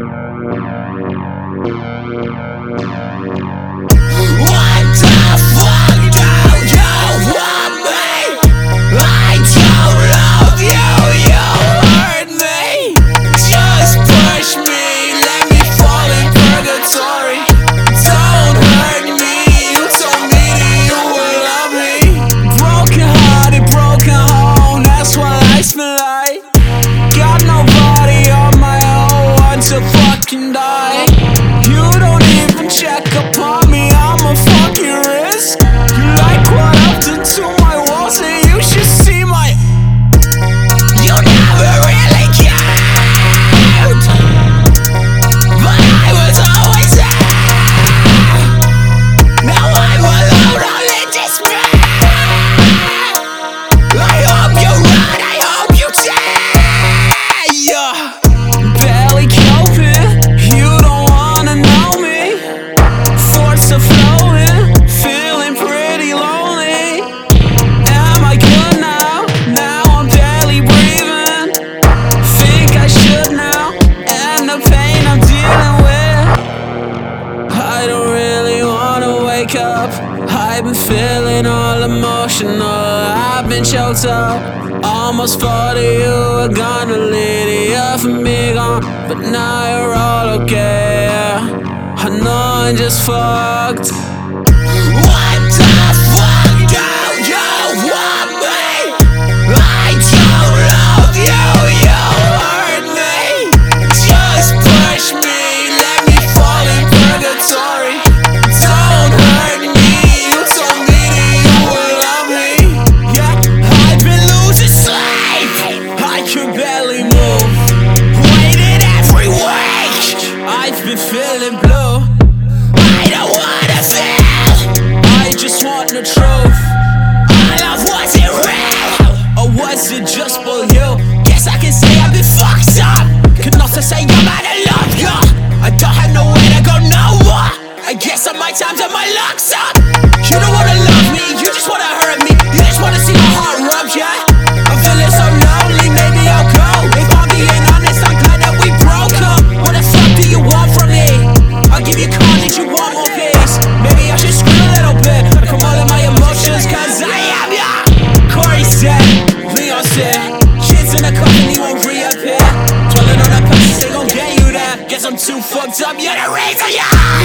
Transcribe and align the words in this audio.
Thank 0.00 0.40
you. 3.38 3.49
wake 79.40 79.54
up. 79.54 79.90
I've 80.28 80.64
been 80.64 80.74
feeling 80.74 81.46
all 81.46 81.82
emotional. 81.82 82.62
I've 82.62 83.48
been 83.48 83.64
choked 83.64 84.04
up. 84.04 84.38
Almost 84.84 85.40
40, 85.40 85.80
you 85.80 86.16
were 86.36 86.52
gonna 86.54 86.98
lead 86.98 87.74
off 87.76 88.04
and 88.04 88.22
be 88.22 88.52
gone. 88.52 88.82
But 89.08 89.18
now 89.36 89.58
you're 89.70 89.94
all 89.94 90.28
okay. 90.40 91.08
I 92.04 92.08
know 92.24 92.66
I 92.66 92.74
just 92.76 92.98
fucked. 93.06 93.90
daily 116.80 117.02
move. 117.02 117.50
Waited 118.24 118.82
every 118.98 119.28
week. 119.28 120.16
I've 120.48 120.84
been 120.84 120.96
feeling 120.96 121.58
blue. 121.60 121.92
I 122.74 123.04
don't 123.14 123.30
wanna 123.40 123.80
feel. 123.92 125.02
I 125.22 125.34
just 125.36 125.64
wanna 125.64 126.02
try. 126.02 126.29
I'm 165.10 165.16
too 165.16 165.40
fucked 165.40 165.82
up, 165.82 165.96
you're 165.98 166.14
the 166.14 166.32
reason, 166.32 166.70
yeah! 166.70 167.19